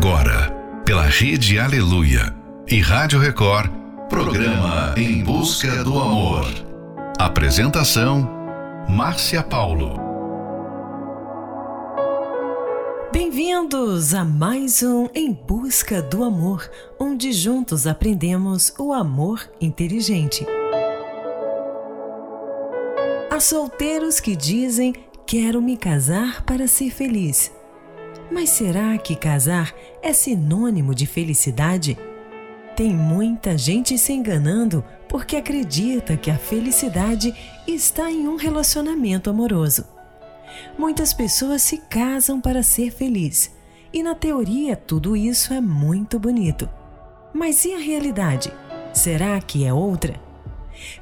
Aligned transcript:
Agora, 0.00 0.52
pela 0.84 1.02
Rede 1.02 1.58
Aleluia 1.58 2.32
e 2.68 2.80
Rádio 2.80 3.18
Record, 3.18 3.68
programa 4.08 4.94
Em 4.96 5.24
Busca 5.24 5.82
do 5.82 5.98
Amor. 5.98 6.46
Apresentação: 7.18 8.30
Márcia 8.88 9.42
Paulo. 9.42 9.98
Bem-vindos 13.12 14.14
a 14.14 14.24
mais 14.24 14.84
um 14.84 15.08
Em 15.12 15.32
Busca 15.32 16.00
do 16.00 16.22
Amor, 16.22 16.70
onde 17.00 17.32
juntos 17.32 17.84
aprendemos 17.84 18.72
o 18.78 18.92
amor 18.92 19.50
inteligente. 19.60 20.46
Há 23.28 23.40
solteiros 23.40 24.20
que 24.20 24.36
dizem: 24.36 24.94
Quero 25.26 25.60
me 25.60 25.76
casar 25.76 26.44
para 26.44 26.68
ser 26.68 26.92
feliz. 26.92 27.50
Mas 28.30 28.50
será 28.50 28.96
que 28.98 29.16
casar 29.16 29.74
é 30.02 30.12
sinônimo 30.12 30.94
de 30.94 31.06
felicidade? 31.06 31.98
Tem 32.76 32.90
muita 32.94 33.58
gente 33.58 33.98
se 33.98 34.12
enganando 34.12 34.84
porque 35.08 35.36
acredita 35.36 36.16
que 36.16 36.30
a 36.30 36.38
felicidade 36.38 37.34
está 37.66 38.10
em 38.10 38.28
um 38.28 38.36
relacionamento 38.36 39.28
amoroso. 39.30 39.84
Muitas 40.78 41.12
pessoas 41.12 41.62
se 41.62 41.78
casam 41.78 42.40
para 42.40 42.62
ser 42.62 42.90
feliz 42.92 43.50
e, 43.92 44.02
na 44.02 44.14
teoria, 44.14 44.76
tudo 44.76 45.16
isso 45.16 45.52
é 45.52 45.60
muito 45.60 46.18
bonito. 46.18 46.68
Mas 47.32 47.64
e 47.64 47.74
a 47.74 47.78
realidade? 47.78 48.52
Será 48.92 49.40
que 49.40 49.64
é 49.64 49.72
outra? 49.72 50.27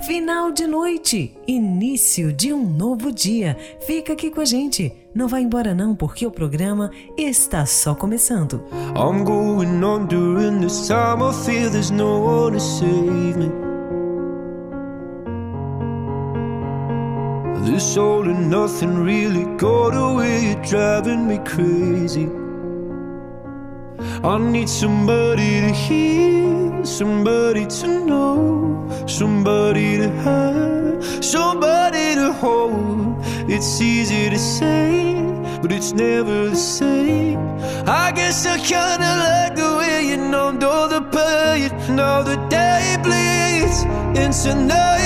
Final 0.07 0.51
de 0.53 0.67
noite, 0.67 1.35
início 1.47 2.33
de 2.33 2.53
um 2.53 2.65
novo 2.65 3.13
dia. 3.13 3.57
Fica 3.87 4.13
aqui 4.13 4.31
com 4.31 4.41
a 4.41 4.45
gente. 4.45 4.93
Não 5.15 5.29
vai 5.29 5.43
embora 5.43 5.75
não, 5.75 5.95
porque 5.95 6.27
o 6.27 6.31
programa 6.31 6.91
está 7.17 7.65
só 7.65 7.95
começando. 7.95 8.63
I'm 8.95 9.25
going 9.25 9.83
on 9.83 10.07
during 10.07 10.61
this 10.61 10.87
time 10.87 11.23
I 11.23 11.33
feel 11.45 11.71
there's 11.71 11.91
no 11.91 12.21
one 12.21 12.53
to 12.53 12.61
save 12.61 13.37
me. 13.37 13.51
This 17.65 17.97
all 17.97 18.29
and 18.29 18.49
nothing 18.49 19.03
really 19.03 19.45
got 19.57 19.95
away, 19.95 20.55
driving 20.63 21.27
me 21.27 21.39
crazy. 21.39 22.29
I 23.99 24.39
need 24.39 24.69
somebody 24.69 25.61
to 25.61 25.73
hear, 25.73 26.85
somebody 26.85 27.67
to 27.67 28.05
know, 28.05 29.07
somebody 29.07 29.97
to 29.99 30.09
have, 30.25 31.25
somebody 31.25 32.15
to 32.15 32.33
hold. 32.33 33.17
It's 33.49 33.81
easy 33.81 34.29
to 34.31 34.39
say, 34.39 35.15
but 35.63 35.73
it's 35.73 35.93
never 35.93 36.51
the 36.51 36.57
same. 36.57 37.39
I 37.87 38.13
guess 38.13 38.47
I 38.47 38.59
kinda 38.59 39.11
like 39.25 39.55
the 39.57 39.77
way 39.79 40.09
you 40.09 40.17
numbed 40.17 40.65
all 40.65 40.89
the 40.89 41.03
pain. 41.03 41.71
Now 41.95 42.23
the 42.23 42.37
day 42.49 42.97
bleeds 43.03 43.85
into 44.19 44.55
nightfall, 44.55 45.06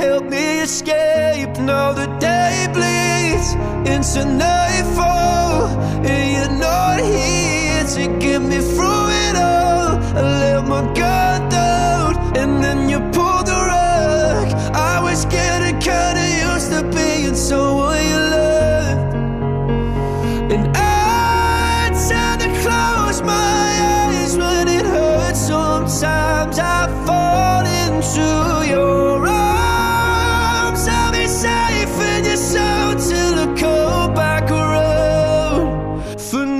help 0.00 0.24
me 0.24 0.60
escape. 0.60 1.52
Now 1.58 1.92
the 1.92 2.06
day 2.18 2.66
bleeds 2.74 3.48
into 3.92 4.20
nightfall, 4.24 5.68
and 6.10 6.24
you're 6.34 6.58
not 6.68 7.00
here 7.00 7.84
to 7.96 8.02
get 8.18 8.40
me 8.40 8.58
through 8.72 9.06
it 9.26 9.36
all. 9.36 9.90
I 10.18 10.22
let 10.42 10.62
my 10.72 10.82
guard 10.98 11.42
down, 11.50 12.10
and 12.40 12.64
then 12.64 12.88
you 12.88 12.98
pulled 13.16 13.46
the 13.52 13.60
rug. 13.72 14.48
I 14.92 14.96
was 15.06 15.20
getting 15.26 15.78
kinda 15.90 16.24
used 16.48 16.70
to 16.72 16.80
being 16.96 17.36
someone 17.48 18.02
you 18.12 18.20
loved, 18.36 19.14
and 20.54 20.64
I 20.76 21.90
tend 22.08 22.38
to 22.44 22.50
close 22.62 23.18
my 23.34 23.68
eyes 23.96 24.32
when 24.42 24.64
it 24.78 24.86
hurts. 24.94 25.40
Sometimes 25.52 26.58
I 26.58 26.80
fall 27.06 27.64
into 27.82 28.59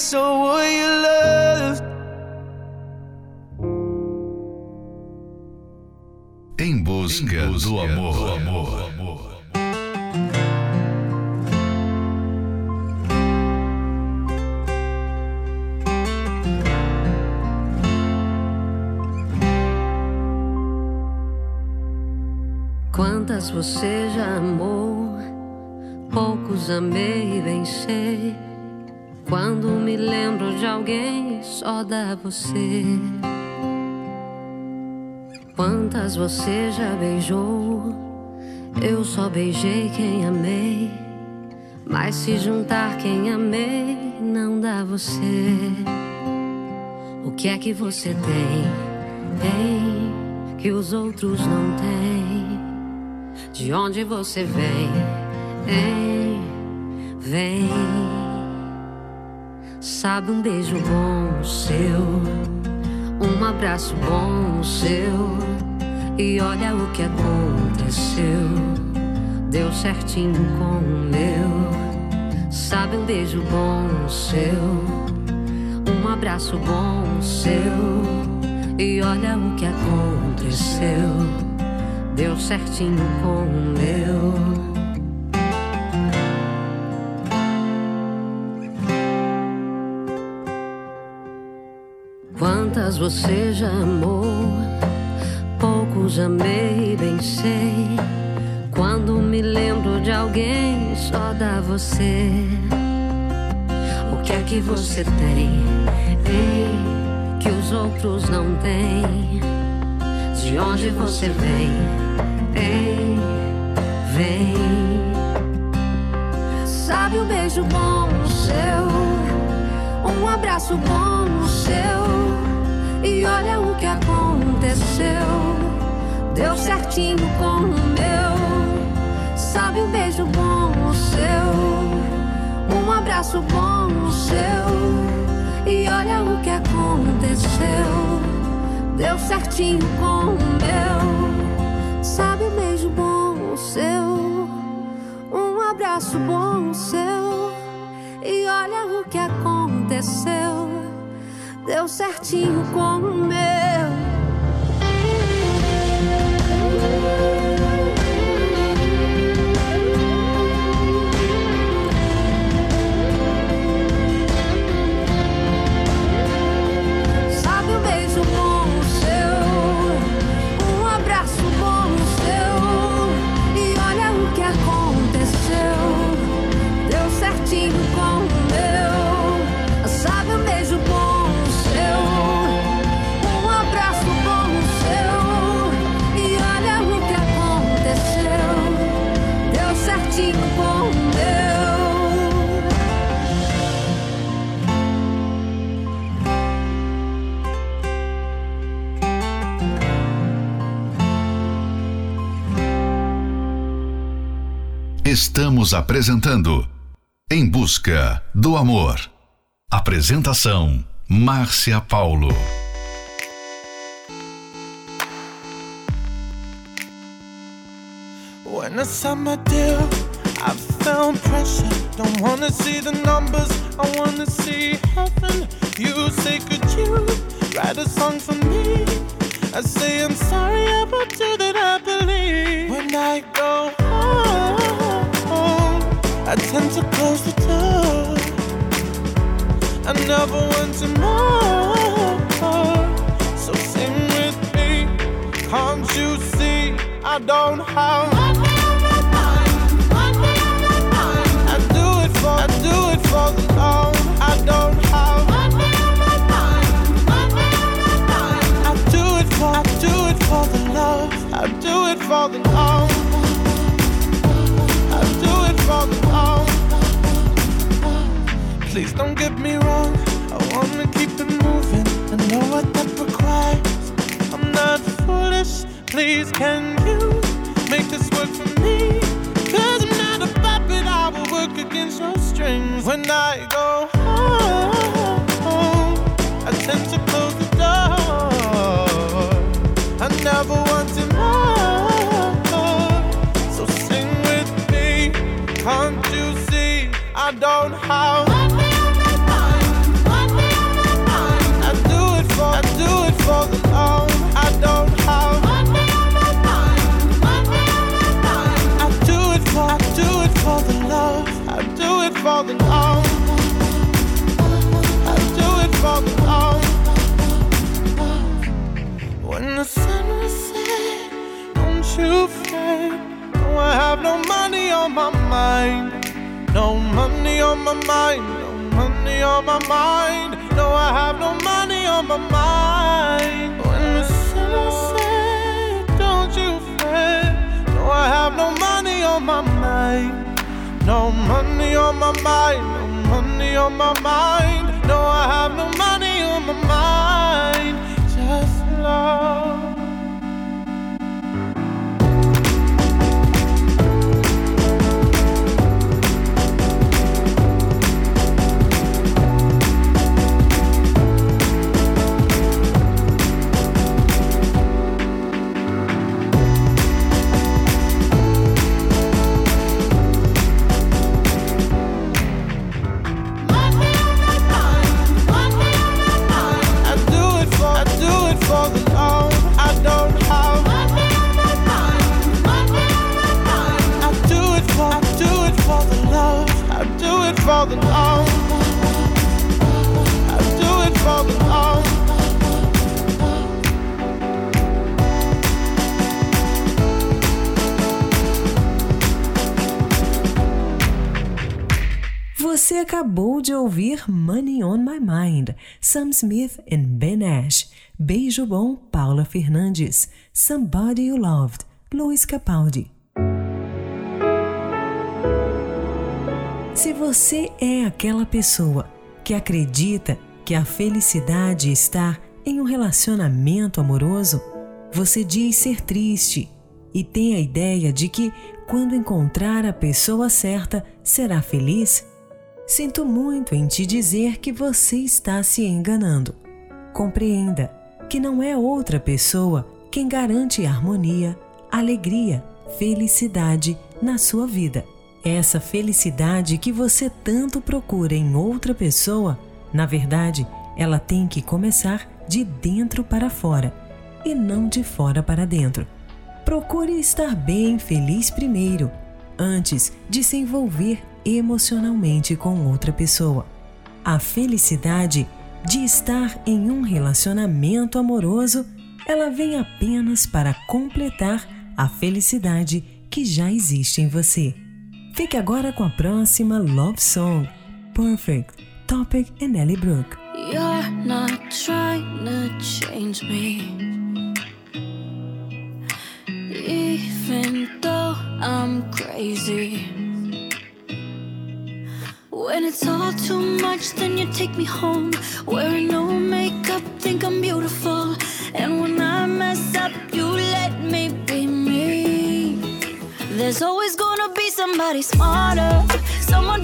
someone 0.00 0.72
you 0.72 0.88
loved. 1.04 1.82
Em 6.58 6.82
busca, 6.82 7.46
do 7.46 7.80
amor. 7.80 8.90
Quantas 22.92 23.50
você 23.50 24.10
já 24.14 24.36
amou? 24.36 25.18
Poucos 26.10 26.70
amei 26.70 27.38
e 27.38 27.42
bem 27.42 27.64
sei. 27.64 28.49
Quando 29.28 29.68
me 29.68 29.96
lembro 29.96 30.56
de 30.56 30.66
alguém, 30.66 31.42
só 31.42 31.84
dá 31.84 32.16
você. 32.22 32.84
Quantas 35.54 36.16
você 36.16 36.70
já 36.72 36.94
beijou? 36.96 37.94
Eu 38.82 39.04
só 39.04 39.28
beijei 39.28 39.90
quem 39.94 40.26
amei. 40.26 40.90
Mas 41.84 42.14
se 42.14 42.38
juntar 42.38 42.96
quem 42.98 43.30
amei, 43.30 44.14
não 44.20 44.60
dá 44.60 44.84
você. 44.84 45.58
O 47.24 47.32
que 47.32 47.48
é 47.48 47.58
que 47.58 47.72
você 47.72 48.10
tem? 48.14 48.90
Tem 49.40 50.10
que 50.60 50.70
os 50.70 50.92
outros 50.92 51.40
não 51.40 51.76
têm. 51.76 52.60
De 53.52 53.72
onde 53.72 54.04
você 54.04 54.44
vem? 54.44 54.90
Hein? 55.66 56.40
Vem. 57.18 58.19
Sabe 59.80 60.30
um 60.30 60.42
beijo 60.42 60.76
bom 60.76 61.42
seu, 61.42 62.02
um 63.18 63.42
abraço 63.42 63.94
bom 63.96 64.62
seu. 64.62 65.38
E 66.18 66.38
olha 66.38 66.76
o 66.76 66.90
que 66.92 67.02
aconteceu. 67.02 68.20
Deu 69.50 69.72
certinho 69.72 70.34
com 70.58 70.80
o 70.80 70.98
meu. 71.10 72.50
Sabe 72.50 72.94
um 72.98 73.06
beijo 73.06 73.42
bom 73.50 74.06
seu, 74.06 74.52
um 75.90 76.08
abraço 76.08 76.58
bom 76.58 77.22
seu. 77.22 77.56
E 78.78 79.00
olha 79.00 79.38
o 79.38 79.56
que 79.56 79.64
aconteceu. 79.64 81.08
Deu 82.14 82.36
certinho 82.36 83.02
com 83.22 83.44
o 83.44 83.74
meu. 83.78 84.69
Quantas 92.90 93.14
você 93.14 93.52
já 93.52 93.68
amou? 93.68 94.48
Poucos 95.60 96.18
amei, 96.18 96.96
bem 96.98 97.20
sei. 97.20 97.86
Quando 98.72 99.12
me 99.12 99.40
lembro 99.40 100.00
de 100.00 100.10
alguém, 100.10 100.96
só 100.96 101.32
dá 101.32 101.60
você. 101.60 102.28
O 104.12 104.20
que 104.24 104.32
é 104.32 104.42
que 104.42 104.58
você 104.58 105.04
tem? 105.04 105.62
Ei, 106.26 107.38
que 107.38 107.48
os 107.48 107.70
outros 107.70 108.28
não 108.28 108.56
têm. 108.56 109.40
De 110.42 110.58
onde 110.58 110.90
você 110.90 111.28
vem? 111.28 111.70
Ei, 112.56 113.16
vem. 114.16 114.56
Sabe 116.66 117.18
o 117.18 117.22
um 117.22 117.26
beijo 117.26 117.62
bom 117.66 118.08
seu? 118.26 118.90
Um 120.12 120.26
abraço 120.26 120.76
bom 120.76 121.46
seu? 121.46 122.29
E 123.02 123.24
olha 123.24 123.58
o 123.60 123.74
que 123.76 123.86
aconteceu. 123.86 125.06
Deu 126.34 126.54
certinho 126.56 127.16
com 127.38 127.64
o 127.64 127.86
meu. 127.96 129.36
Sabe 129.36 129.80
um 129.80 129.90
beijo 129.90 130.26
bom 130.26 130.70
o 130.86 130.94
seu. 130.94 132.76
Um 132.76 132.92
abraço 132.92 133.40
bom 133.42 134.06
o 134.06 134.12
seu. 134.12 134.30
E 135.66 135.88
olha 135.88 136.22
o 136.22 136.42
que 136.42 136.50
aconteceu. 136.50 138.20
Deu 138.98 139.18
certinho 139.18 139.86
com 139.98 140.34
o 140.34 140.38
meu. 140.60 142.04
Sabe 142.04 142.44
um 142.44 142.50
beijo 142.50 142.90
bom 142.90 143.54
o 143.54 143.56
seu. 143.56 144.48
Um 145.32 145.70
abraço 145.70 146.18
bom 146.18 146.68
o 146.68 146.74
seu. 146.74 147.50
E 148.22 148.46
olha 148.46 149.00
o 149.00 149.04
que 149.04 149.16
aconteceu 149.16 150.79
deu 151.66 151.88
certinho 151.88 152.64
com 152.72 152.98
o 152.98 153.14
meu. 153.14 154.09
Estamos 205.10 205.74
apresentando 205.74 206.68
Em 207.28 207.44
Busca 207.44 208.22
do 208.32 208.56
Amor. 208.56 209.10
Apresentação: 209.68 210.84
Márcia 211.08 211.80
Paulo. 211.80 212.28
When 218.44 218.78
I 218.78 218.84
signed 218.84 219.42
deal, 219.46 219.80
I 220.46 220.54
felt 220.84 221.20
pressure. 221.24 221.66
Don't 221.96 222.20
wanna 222.20 222.52
see 222.52 222.80
the 222.80 222.92
numbers, 222.92 223.50
I 223.80 223.98
wanna 223.98 224.26
see 224.26 224.78
heaven. 224.94 225.48
You 225.76 226.08
say, 226.22 226.38
could 226.38 226.64
you 226.78 227.04
write 227.56 227.80
a 227.80 227.88
song 227.88 228.20
for 228.20 228.36
me? 228.46 228.84
I 229.52 229.62
say, 229.62 230.04
I'm 230.04 230.14
sorry 230.14 230.82
about 230.82 231.18
you 231.18 231.36
that 231.36 231.56
I. 231.56 231.99
never 240.10 240.40
want 240.52 240.74
to 240.74 240.88
more. 240.98 242.18
So 243.36 243.52
sing 243.72 243.94
with 244.16 244.38
me. 244.56 244.88
Can't 245.50 245.86
you 245.96 246.16
see? 246.34 246.74
I 247.04 247.20
don't 247.32 247.60
have. 247.60 248.12
My 248.12 248.32
mind 248.32 248.60
I 251.54 251.58
do 251.76 251.86
it 252.04 252.12
for, 252.20 252.36
I 252.44 252.48
do 252.66 252.76
it 252.94 253.02
for 253.10 253.28
the 253.36 253.44
love. 253.54 253.96
I 254.20 254.34
don't 254.50 254.78
have. 254.92 255.22
My 255.28 255.48
mind 255.58 255.98
My 257.10 257.24
mind 257.36 257.76
my 257.86 257.96
mind 258.10 258.52
I 258.70 258.72
do 258.96 259.04
it 259.20 259.28
for, 259.36 259.50
I 259.60 259.62
do 259.86 259.94
it 260.10 260.18
for 260.28 260.44
the 260.52 260.60
love. 260.78 261.10
I 261.42 261.46
do 261.66 261.76
it 261.92 262.00
for 262.08 262.24
the 262.32 262.40
love. 262.58 262.90
I 264.98 265.02
do 265.24 265.32
it 265.50 265.58
for 265.66 265.82
the 265.92 265.98
love. 266.08 266.48
Please 268.72 268.92
don't 268.92 269.16
get 269.16 269.38
me 269.38 269.54
wrong. 269.54 269.99
Please, 275.90 276.30
can 276.30 276.78
you 276.86 277.20
make 277.68 277.88
this 277.88 278.08
work 278.12 278.28
for 278.28 278.46
me? 278.60 279.00
Cause 279.50 279.82
I'm 279.84 279.90
not 279.98 280.22
a 280.22 280.32
puppet. 280.40 280.86
I 280.86 281.08
will 281.08 281.28
work 281.32 281.58
against 281.58 281.98
your 281.98 282.16
strings. 282.18 282.84
When 282.86 283.10
I 283.10 283.44
go 283.50 283.88
home, 285.42 285.98
I 286.46 286.52
tend 286.52 286.88
to 286.90 286.98
close 287.10 287.34
the 287.34 287.48
door. 287.56 288.30
I 290.00 290.08
never 290.22 290.54
wanted 290.70 291.12
more. 291.12 291.50
So 293.50 293.66
sing 293.66 294.08
with 294.30 294.50
me. 294.70 295.10
Can't 295.56 295.99
on 324.98 325.12
my 325.12 325.28
mind. 325.28 326.52
No 326.52 326.76
money 326.76 327.40
on 327.40 327.60
my 327.60 327.74
mind. 327.86 328.24
No 328.40 328.52
money 328.76 329.22
on 329.22 329.44
my 329.44 329.58
mind. 329.68 330.32
No, 330.56 330.70
I 330.70 330.92
have 330.92 331.18
no 331.20 331.34
money 331.44 331.86
on 331.86 332.06
my 332.08 332.16
mind. 332.16 333.58
When 333.64 333.82
the 333.94 334.04
sun 334.04 334.72
said, 334.90 335.98
Don't 335.98 336.34
you 336.36 336.58
fret. 336.78 337.66
No, 337.74 337.90
I 337.90 338.08
have 338.08 338.36
no 338.36 338.50
money 338.66 339.02
on 339.02 339.24
my 339.24 339.42
mind. 339.42 340.14
No 340.86 341.12
money 341.12 341.74
on 341.76 341.96
my 341.96 342.12
mind. 342.22 342.64
No 343.04 343.20
money 343.22 343.56
on 343.56 343.76
my 343.76 343.92
mind. 344.00 344.88
No, 344.88 344.98
I 344.98 345.24
have 345.34 345.52
no 345.56 345.68
money 345.78 346.22
on 346.22 346.46
my 346.46 346.56
mind. 346.66 347.76
Just 348.16 348.66
love. 348.80 349.59
Você 402.60 402.76
acabou 402.76 403.40
de 403.40 403.54
ouvir 403.54 404.04
Money 404.06 404.62
on 404.62 404.76
My 404.76 405.00
Mind, 405.00 405.48
Sam 405.80 406.10
Smith 406.10 406.60
e 406.66 406.76
Ben 406.76 407.26
Ash. 407.26 407.70
Beijo 407.98 408.44
Bom, 408.44 408.76
Paula 408.76 409.24
Fernandes. 409.24 410.10
Somebody 410.30 411.06
You 411.06 411.16
Loved, 411.16 411.64
Luiz 411.90 412.26
Capaldi. 412.26 412.92
Se 416.74 416.92
você 416.92 417.50
é 417.58 417.86
aquela 417.86 418.26
pessoa 418.26 418.86
que 419.24 419.32
acredita 419.32 420.18
que 420.44 420.54
a 420.54 420.62
felicidade 420.62 421.72
está 421.72 422.18
em 422.44 422.60
um 422.60 422.64
relacionamento 422.64 423.80
amoroso, 423.80 424.38
você 424.92 425.24
diz 425.24 425.56
ser 425.56 425.80
triste 425.80 426.46
e 426.92 427.02
tem 427.02 427.36
a 427.36 427.40
ideia 427.40 427.90
de 427.90 428.06
que 428.06 428.30
quando 428.68 428.94
encontrar 428.94 429.64
a 429.64 429.72
pessoa 429.72 430.28
certa 430.28 430.84
será 431.02 431.40
feliz? 431.40 432.09
Sinto 432.70 433.04
muito 433.04 433.52
em 433.52 433.66
te 433.66 433.84
dizer 433.84 434.38
que 434.38 434.52
você 434.52 434.98
está 434.98 435.42
se 435.42 435.66
enganando. 435.66 436.36
Compreenda 436.92 437.68
que 438.08 438.20
não 438.20 438.40
é 438.40 438.56
outra 438.56 439.00
pessoa 439.00 439.66
quem 439.90 440.08
garante 440.08 440.64
harmonia, 440.64 441.36
alegria, 441.68 442.44
felicidade 442.78 443.76
na 444.00 444.18
sua 444.18 444.46
vida. 444.46 444.84
Essa 445.24 445.58
felicidade 445.58 446.58
que 446.58 446.70
você 446.70 447.10
tanto 447.10 447.60
procura 447.60 448.14
em 448.14 448.36
outra 448.36 448.72
pessoa, 448.72 449.36
na 449.72 449.84
verdade, 449.84 450.46
ela 450.76 451.00
tem 451.00 451.26
que 451.26 451.42
começar 451.42 452.08
de 452.28 452.44
dentro 452.44 453.02
para 453.02 453.28
fora 453.28 453.74
e 454.24 454.32
não 454.32 454.68
de 454.68 454.84
fora 454.84 455.24
para 455.24 455.44
dentro. 455.44 455.84
Procure 456.44 456.92
estar 457.00 457.34
bem 457.34 457.80
feliz 457.80 458.30
primeiro, 458.30 458.92
antes 459.36 459.92
de 460.08 460.22
se 460.22 460.36
envolver 460.36 461.09
emocionalmente 461.36 462.36
com 462.36 462.66
outra 462.66 462.92
pessoa. 462.92 463.46
A 464.04 464.18
felicidade 464.18 465.28
de 465.66 465.84
estar 465.84 466.42
em 466.46 466.70
um 466.70 466.82
relacionamento 466.82 467.98
amoroso, 467.98 468.66
ela 469.06 469.30
vem 469.30 469.58
apenas 469.58 470.26
para 470.26 470.54
completar 470.66 471.46
a 471.76 471.88
felicidade 471.88 472.84
que 473.10 473.24
já 473.24 473.50
existe 473.52 474.00
em 474.00 474.08
você. 474.08 474.54
Fique 475.14 475.36
agora 475.36 475.72
com 475.72 475.84
a 475.84 475.90
próxima 475.90 476.58
Love 476.58 477.00
Song, 477.00 477.48
Perfect, 477.94 478.54
Topic 478.86 479.28
e 479.40 479.46
Nelly 479.46 479.76
Brook. 479.76 480.16
You're 480.34 480.90
not 481.04 481.38
trying 481.50 482.24
to 482.24 482.64
change 482.64 483.22
me. 483.24 483.60
Even 486.28 487.68
though 487.80 488.16
I'm 488.40 488.90
crazy. 488.90 490.09
When 492.46 492.64
it's 492.64 492.86
all 492.86 493.12
too 493.12 493.38
much, 493.60 493.92
then 493.92 494.16
you 494.16 494.32
take 494.32 494.56
me 494.56 494.64
home. 494.64 495.10
Wearing 495.44 495.88
no 495.88 496.06
makeup, 496.06 496.82
think 496.98 497.22
I'm 497.22 497.42
beautiful. 497.42 498.16
And 498.54 498.80
when 498.80 498.98
I 498.98 499.26
mess 499.26 499.76
up, 499.76 499.92
you 500.14 500.24
let 500.24 500.72
me 500.80 501.10
be 501.26 501.46
me. 501.46 502.56
There's 503.36 503.60
always 503.60 503.94
gonna 503.94 504.32
be 504.32 504.48
somebody 504.48 505.02
smarter, 505.02 505.84
someone 506.22 506.59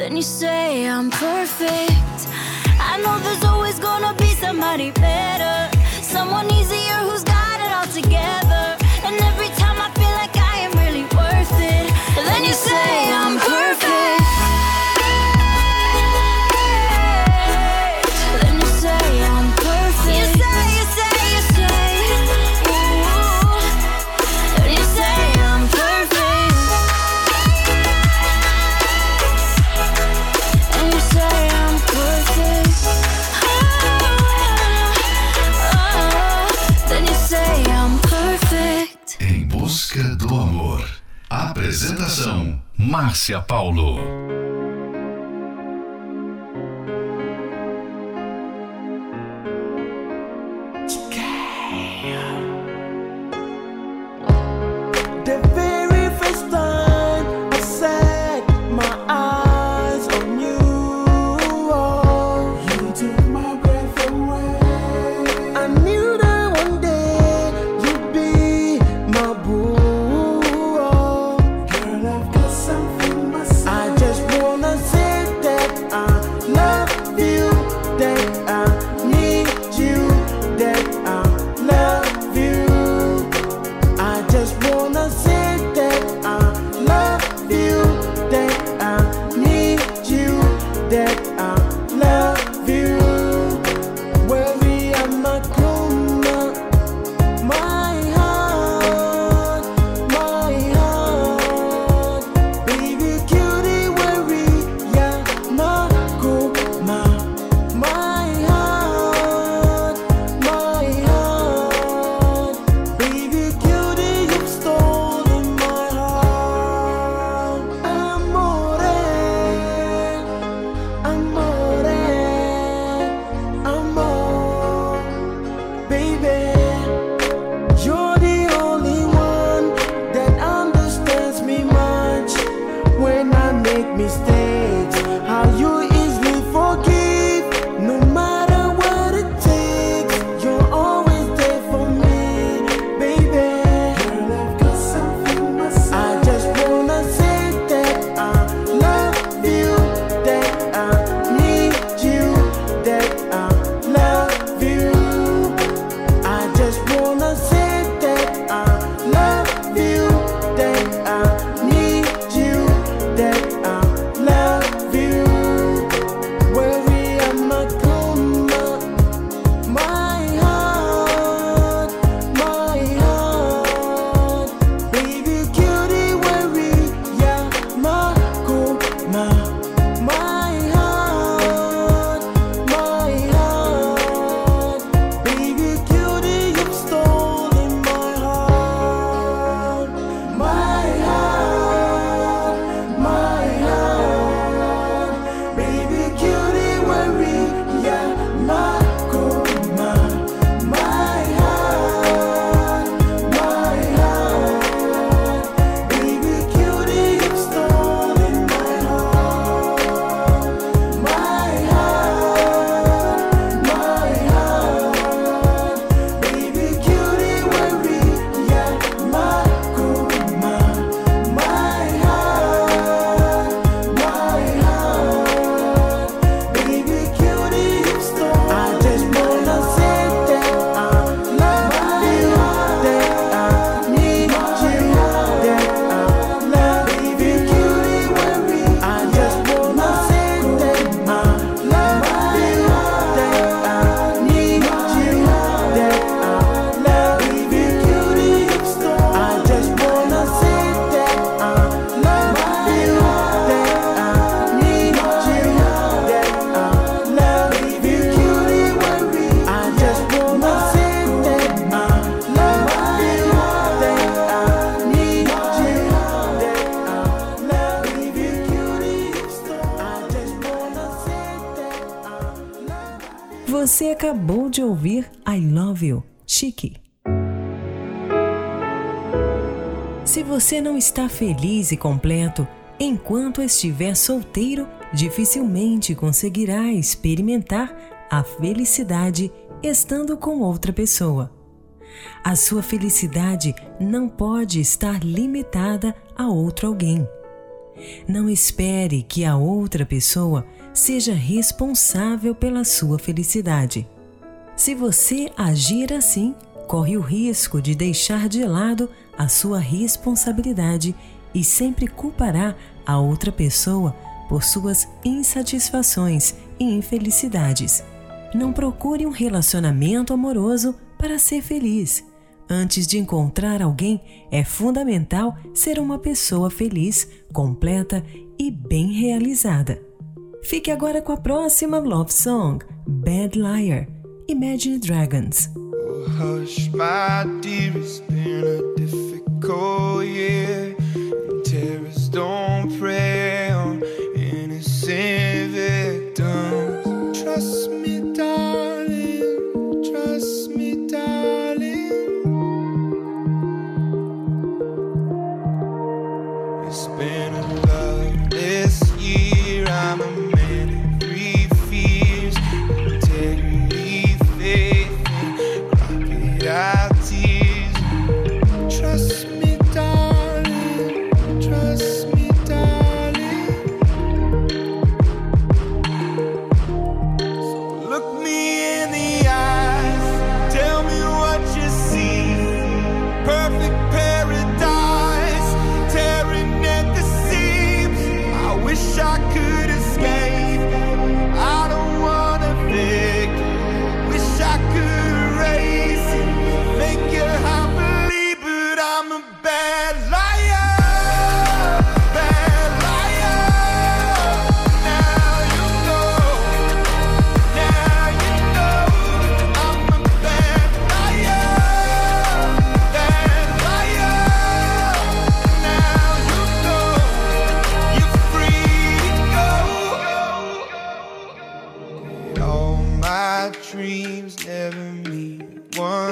then 0.00 0.16
you 0.16 0.22
say 0.22 0.88
I'm 0.88 1.10
perfect. 1.10 2.20
I 2.90 2.98
know 3.02 3.18
there's 3.18 3.44
always 3.44 3.78
gonna 3.78 4.14
be 4.14 4.28
somebody 4.44 4.90
better, 4.92 5.54
someone 6.00 6.50
easier 6.52 6.89
Márcia 43.00 43.40
Paulo. 43.40 44.19
Acabou 274.00 274.48
de 274.48 274.62
ouvir 274.62 275.10
I 275.28 275.38
Love 275.40 275.88
You, 275.88 276.02
Chique. 276.26 276.74
Se 280.06 280.22
você 280.22 280.58
não 280.58 280.78
está 280.78 281.06
feliz 281.06 281.70
e 281.70 281.76
completo 281.76 282.48
enquanto 282.80 283.42
estiver 283.42 283.94
solteiro, 283.94 284.66
dificilmente 284.94 285.94
conseguirá 285.94 286.72
experimentar 286.72 287.76
a 288.10 288.24
felicidade 288.24 289.30
estando 289.62 290.16
com 290.16 290.40
outra 290.40 290.72
pessoa. 290.72 291.30
A 292.24 292.34
sua 292.34 292.62
felicidade 292.62 293.54
não 293.78 294.08
pode 294.08 294.60
estar 294.60 295.04
limitada 295.04 295.94
a 296.16 296.26
outro 296.26 296.68
alguém. 296.68 297.06
Não 298.08 298.30
espere 298.30 299.02
que 299.02 299.26
a 299.26 299.36
outra 299.36 299.84
pessoa 299.84 300.46
seja 300.72 301.12
responsável 301.12 302.34
pela 302.34 302.64
sua 302.64 302.98
felicidade. 302.98 303.86
Se 304.56 304.74
você 304.74 305.30
agir 305.36 305.92
assim, 305.92 306.34
corre 306.66 306.96
o 306.96 307.00
risco 307.00 307.60
de 307.60 307.74
deixar 307.74 308.28
de 308.28 308.44
lado 308.44 308.88
a 309.16 309.26
sua 309.28 309.58
responsabilidade 309.58 310.94
e 311.34 311.42
sempre 311.42 311.86
culpará 311.86 312.54
a 312.86 312.98
outra 312.98 313.32
pessoa 313.32 313.94
por 314.28 314.44
suas 314.44 314.88
insatisfações 315.04 316.34
e 316.58 316.64
infelicidades. 316.64 317.82
Não 318.34 318.52
procure 318.52 319.04
um 319.04 319.10
relacionamento 319.10 320.12
amoroso 320.12 320.74
para 320.96 321.18
ser 321.18 321.42
feliz. 321.42 322.04
Antes 322.48 322.86
de 322.86 322.98
encontrar 322.98 323.62
alguém, 323.62 324.00
é 324.30 324.44
fundamental 324.44 325.36
ser 325.54 325.78
uma 325.78 325.98
pessoa 325.98 326.50
feliz, 326.50 327.08
completa 327.32 328.04
e 328.38 328.50
bem 328.50 328.92
realizada. 328.92 329.89
Fique 330.42 330.70
agora 330.70 331.00
com 331.02 331.12
a 331.12 331.16
próxima 331.16 331.78
love 331.78 332.12
song, 332.12 332.58
Bad 332.86 333.38
Liar, 333.38 333.86
Imagine 334.28 334.78
Dragons. 334.78 335.50
Oh, 335.56 336.08
hush, 336.08 336.70
my 336.72 337.24
dear, 337.40 337.72
it's 337.76 338.00
been 338.00 338.44
a 338.44 338.74
difficult 338.76 340.04
year. 340.06 340.74
And 341.30 341.44
terrorists 341.44 342.08
don't 342.08 342.49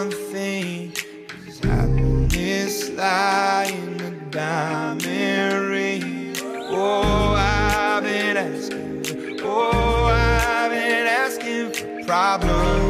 one 0.08 0.32
thing 0.32 0.92
Cause 1.44 1.58
happiness 1.60 2.90
lie 2.90 3.70
in 3.70 4.00
a 4.00 4.10
diamond 4.30 5.68
ring. 5.68 6.34
Oh, 6.70 7.34
I've 7.36 8.02
been 8.02 8.36
asking 8.36 9.40
Oh, 9.42 10.04
I've 10.04 10.70
been 10.70 11.06
asking 11.06 11.72
for 11.72 12.04
problems. 12.06 12.87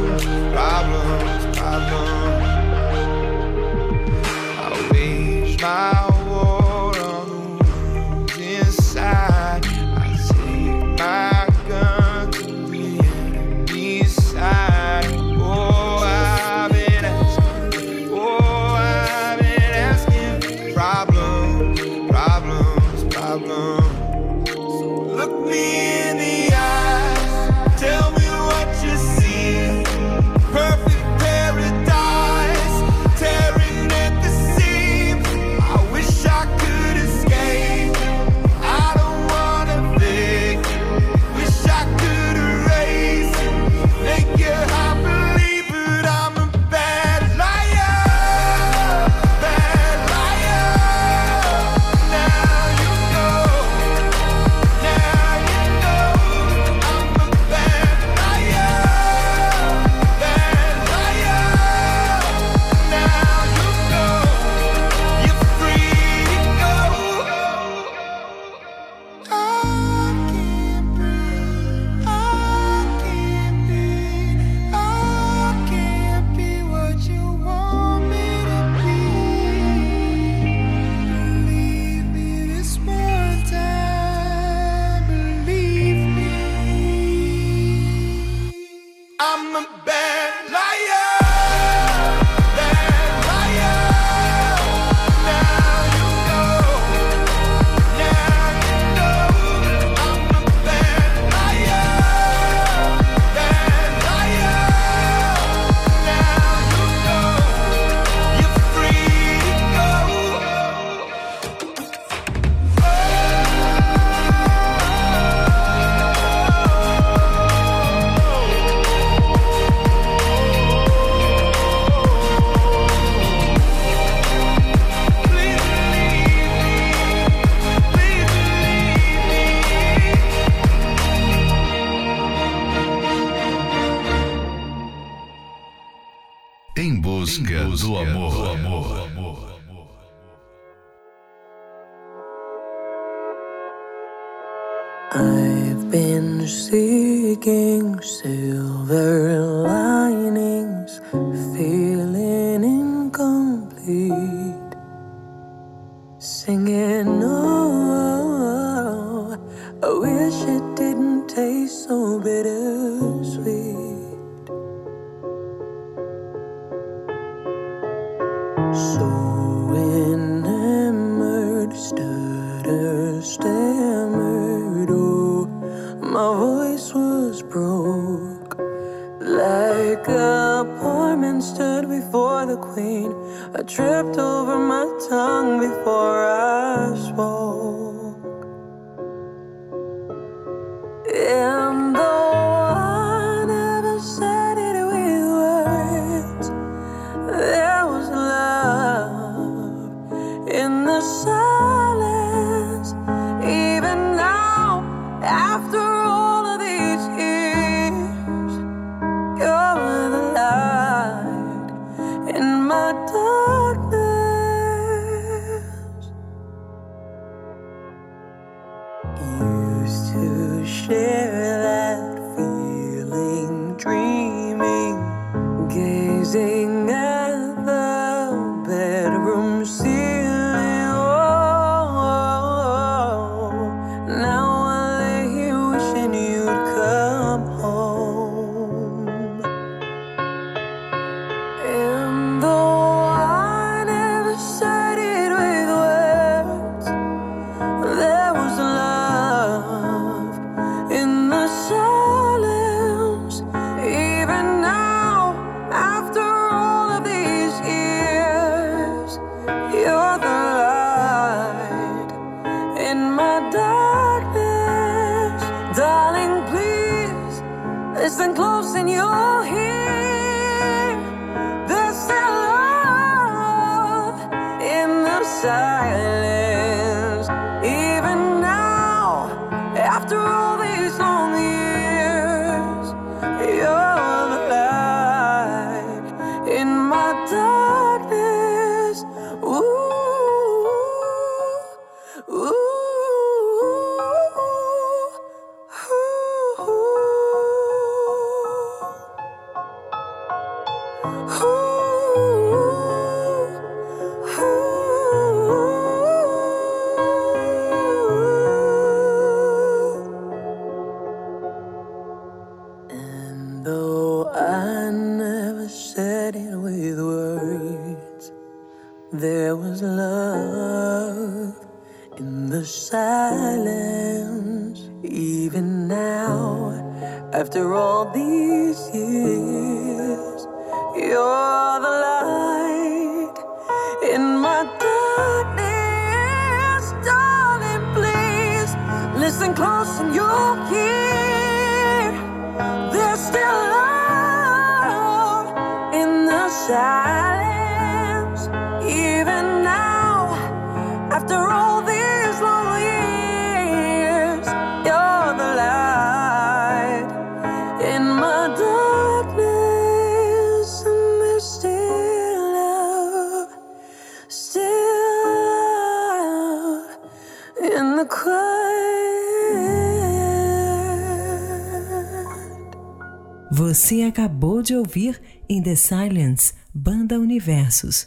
Você 373.89 374.03
acabou 374.03 374.61
de 374.61 374.77
ouvir 374.77 375.19
In 375.49 375.63
the 375.63 375.75
Silence, 375.75 376.53
Banda 376.75 377.19
Universos. 377.19 378.07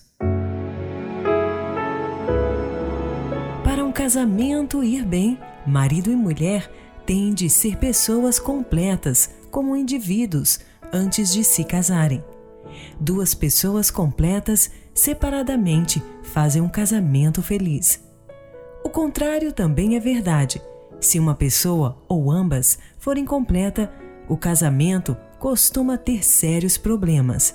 Para 3.64 3.84
um 3.84 3.92
casamento 3.92 4.84
ir 4.84 5.04
bem, 5.04 5.40
marido 5.66 6.12
e 6.12 6.16
mulher 6.16 6.72
têm 7.04 7.34
de 7.34 7.50
ser 7.50 7.78
pessoas 7.78 8.38
completas, 8.38 9.32
como 9.50 9.76
indivíduos, 9.76 10.60
antes 10.94 11.34
de 11.34 11.44
se 11.44 11.64
casarem. 11.64 12.24
Duas 13.00 13.34
pessoas 13.34 13.90
completas, 13.90 14.70
separadamente, 14.94 16.00
fazem 16.22 16.62
um 16.62 16.70
casamento 16.70 17.42
feliz. 17.42 18.00
O 18.84 18.90
contrário 18.92 19.52
também 19.52 19.96
é 19.96 20.00
verdade. 20.00 20.62
Se 21.00 21.18
uma 21.18 21.34
pessoa 21.34 22.00
ou 22.08 22.30
ambas 22.32 22.78
forem 23.00 23.26
completa, 23.26 23.92
o 24.32 24.38
casamento 24.38 25.18
costuma 25.38 25.98
ter 25.98 26.24
sérios 26.24 26.78
problemas. 26.78 27.54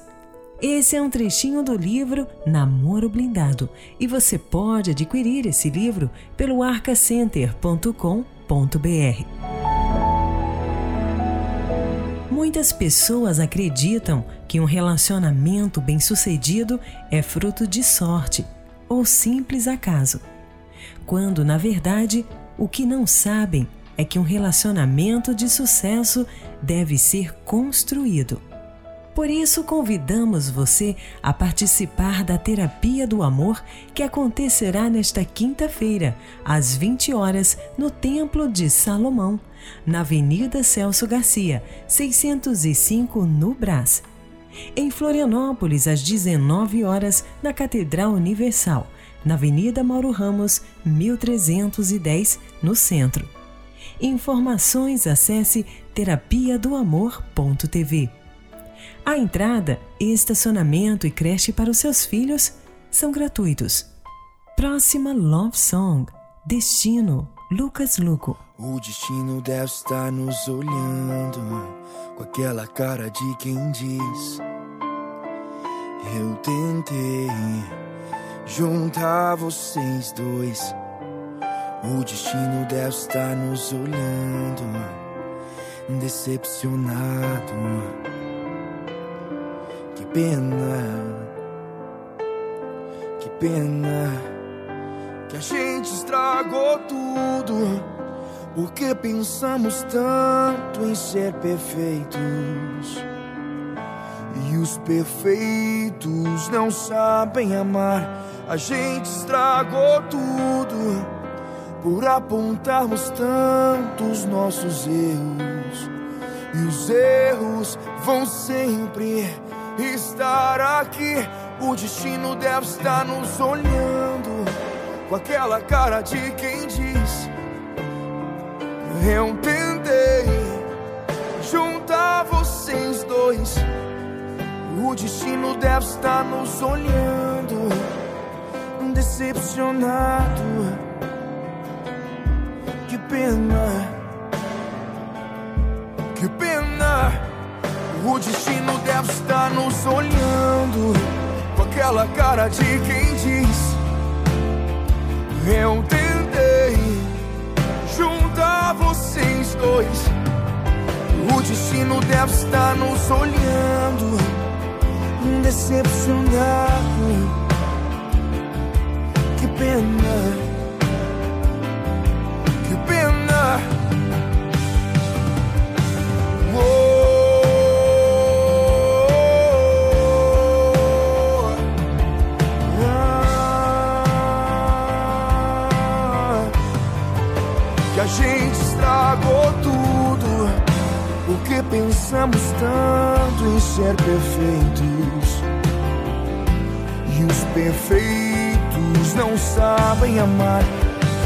Esse 0.60 0.94
é 0.94 1.00
um 1.00 1.08
trechinho 1.08 1.62
do 1.62 1.74
livro 1.74 2.26
Namoro 2.46 3.08
Blindado 3.08 3.70
e 3.98 4.06
você 4.06 4.38
pode 4.38 4.90
adquirir 4.90 5.46
esse 5.46 5.70
livro 5.70 6.10
pelo 6.36 6.62
arcacenter.com.br. 6.62 9.24
Muitas 12.30 12.74
pessoas 12.74 13.40
acreditam 13.40 14.22
que 14.46 14.60
um 14.60 14.66
relacionamento 14.66 15.80
bem-sucedido 15.80 16.78
é 17.10 17.22
fruto 17.22 17.66
de 17.66 17.82
sorte 17.82 18.44
ou 18.86 19.06
simples 19.06 19.66
acaso, 19.66 20.20
quando, 21.06 21.42
na 21.42 21.56
verdade, 21.56 22.26
o 22.58 22.68
que 22.68 22.84
não 22.84 23.06
sabem 23.06 23.66
é 23.96 24.04
que 24.04 24.18
um 24.18 24.22
relacionamento 24.22 25.34
de 25.34 25.48
sucesso 25.48 26.26
deve 26.62 26.98
ser 26.98 27.32
construído. 27.44 28.40
Por 29.16 29.30
isso, 29.30 29.64
convidamos 29.64 30.50
você 30.50 30.94
a 31.22 31.32
participar 31.32 32.22
da 32.22 32.36
Terapia 32.36 33.06
do 33.06 33.22
Amor 33.22 33.64
que 33.94 34.02
acontecerá 34.02 34.90
nesta 34.90 35.24
quinta-feira, 35.24 36.14
às 36.44 36.76
20 36.76 37.14
horas, 37.14 37.56
no 37.78 37.90
Templo 37.90 38.46
de 38.46 38.68
Salomão, 38.68 39.40
na 39.86 40.00
Avenida 40.00 40.62
Celso 40.62 41.06
Garcia, 41.06 41.64
605, 41.88 43.24
no 43.24 43.54
Brás. 43.54 44.02
Em 44.76 44.90
Florianópolis, 44.90 45.88
às 45.88 46.02
19 46.02 46.84
horas, 46.84 47.24
na 47.42 47.54
Catedral 47.54 48.12
Universal, 48.12 48.86
na 49.24 49.32
Avenida 49.32 49.82
Mauro 49.82 50.10
Ramos, 50.10 50.60
1310, 50.84 52.38
no 52.62 52.74
centro. 52.74 53.26
Informações 54.00 55.06
acesse 55.06 55.64
terapia 55.94 56.58
do 56.58 56.76
amor.tv. 56.76 58.10
A 59.04 59.16
entrada, 59.16 59.80
estacionamento 59.98 61.06
e 61.06 61.10
creche 61.10 61.52
para 61.52 61.70
os 61.70 61.78
seus 61.78 62.04
filhos 62.04 62.52
são 62.90 63.10
gratuitos. 63.10 63.86
Próxima 64.56 65.12
Love 65.12 65.56
Song 65.58 66.10
Destino 66.46 67.28
Lucas 67.50 67.98
Luco. 67.98 68.36
O 68.58 68.80
destino 68.80 69.40
deve 69.40 69.66
estar 69.66 70.10
nos 70.10 70.48
olhando 70.48 71.40
com 72.16 72.22
aquela 72.22 72.66
cara 72.66 73.10
de 73.10 73.36
quem 73.36 73.70
diz: 73.70 74.38
Eu 76.16 76.34
tentei 76.36 77.28
juntar 78.46 79.36
vocês 79.36 80.12
dois. 80.12 80.74
O 81.84 82.04
destino 82.04 82.66
deve 82.68 82.88
estar 82.88 83.36
nos 83.36 83.72
olhando, 83.72 84.62
decepcionado 86.00 87.52
pena, 90.16 91.04
que 93.20 93.28
pena 93.38 94.10
que 95.28 95.36
a 95.36 95.40
gente 95.40 95.92
estragou 95.92 96.78
tudo. 96.88 97.96
Porque 98.54 98.94
pensamos 98.94 99.82
tanto 99.90 100.86
em 100.86 100.94
ser 100.94 101.34
perfeitos. 101.34 103.04
E 104.48 104.56
os 104.56 104.78
perfeitos 104.78 106.48
não 106.50 106.70
sabem 106.70 107.54
amar. 107.54 108.24
A 108.48 108.56
gente 108.56 109.04
estragou 109.04 110.00
tudo 110.08 111.15
por 111.86 112.04
apontarmos 112.04 113.10
tantos 113.10 114.24
nossos 114.24 114.88
erros. 114.88 115.88
E 116.52 116.66
os 116.66 116.90
erros 116.90 117.78
vão 118.02 118.26
sempre 118.26 119.24
estar 119.78 120.60
aqui. 120.80 121.14
O 121.60 121.76
destino 121.76 122.34
deve 122.34 122.66
estar 122.66 123.04
nos 123.04 123.38
olhando 123.38 124.44
com 125.08 125.14
aquela 125.14 125.60
cara 125.60 126.00
de 126.00 126.32
quem 126.32 126.66
diz: 126.66 127.30
Eu 129.08 129.36
tentei 129.36 130.26
juntar 131.48 132.24
vocês 132.24 133.04
dois. 133.04 133.54
O 134.84 134.92
destino 134.92 135.56
deve 135.56 135.86
estar 135.86 136.24
nos 136.24 136.60
olhando, 136.60 137.68
decepcionado. 138.92 140.85
Pena, 143.16 143.88
que 146.16 146.28
pena. 146.28 147.12
O 148.04 148.18
destino 148.18 148.76
deve 148.80 149.10
estar 149.10 149.50
nos 149.52 149.86
olhando 149.86 150.92
com 151.56 151.62
aquela 151.62 152.06
cara 152.08 152.48
de 152.48 152.62
quem 152.62 153.14
diz: 153.14 153.74
Eu 155.46 155.82
tentei 155.84 156.76
juntar 157.96 158.74
vocês 158.74 159.54
dois. 159.54 160.04
O 161.34 161.40
destino 161.40 161.98
deve 162.00 162.32
estar 162.32 162.76
nos 162.76 163.10
olhando, 163.10 164.18
decepcionado. 165.42 166.36
Que 169.40 169.46
pena. 169.58 170.45
Pensamos 191.62 192.42
tanto 192.60 193.44
em 193.44 193.60
ser 193.60 193.94
perfeitos. 193.96 195.42
E 197.18 197.24
os 197.24 197.44
perfeitos 197.54 199.14
não 199.14 199.36
sabem 199.36 200.18
amar. 200.18 200.62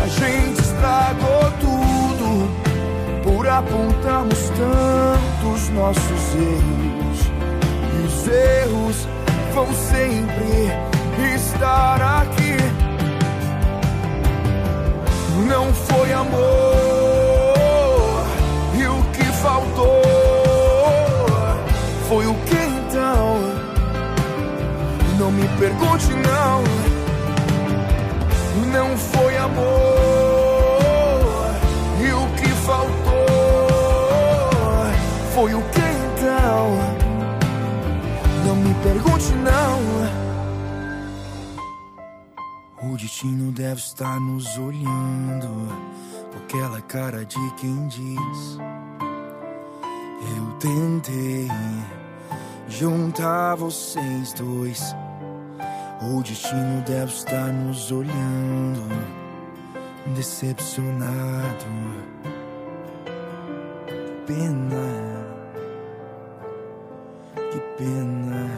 A 0.03 0.07
gente 0.09 0.61
estragou 0.61 1.51
tudo 1.61 2.51
por 3.23 3.49
apontarmos 3.49 4.51
tantos 4.51 5.69
nossos 5.71 6.35
erros. 6.35 7.31
E 7.93 8.07
os 8.07 8.29
erros 8.29 9.09
vão 9.55 9.66
sempre 9.75 10.71
estar 11.35 12.23
aqui. 12.23 12.57
Não 15.49 15.73
foi 15.73 16.12
amor, 16.12 17.10
Foi 22.11 22.27
o 22.27 22.35
que 22.35 22.57
então? 22.57 23.38
Não 25.16 25.31
me 25.31 25.46
pergunte, 25.61 26.09
não. 26.09 26.64
Não 28.73 28.99
foi 28.99 29.37
amor. 29.37 29.61
E 32.05 32.12
o 32.12 32.27
que 32.35 32.49
faltou? 32.66 33.70
Foi 35.37 35.55
o 35.55 35.62
que 35.62 35.79
então? 35.79 36.79
Não 38.44 38.57
me 38.57 38.75
pergunte, 38.83 39.33
não. 39.35 39.79
O 42.90 42.96
destino 42.96 43.53
deve 43.53 43.79
estar 43.79 44.18
nos 44.18 44.59
olhando 44.59 45.68
com 46.33 46.38
aquela 46.38 46.81
cara 46.81 47.25
de 47.25 47.55
quem 47.55 47.87
diz: 47.87 48.59
Eu 50.37 50.51
tentei 50.59 51.49
juntar 52.70 53.56
vocês 53.56 54.33
dois. 54.33 54.94
O 56.00 56.22
destino 56.22 56.83
deve 56.87 57.12
estar 57.12 57.52
nos 57.52 57.90
olhando, 57.92 58.88
decepcionado. 60.14 61.66
Pena, 64.26 65.26
que 67.35 67.61
pena. 67.76 68.50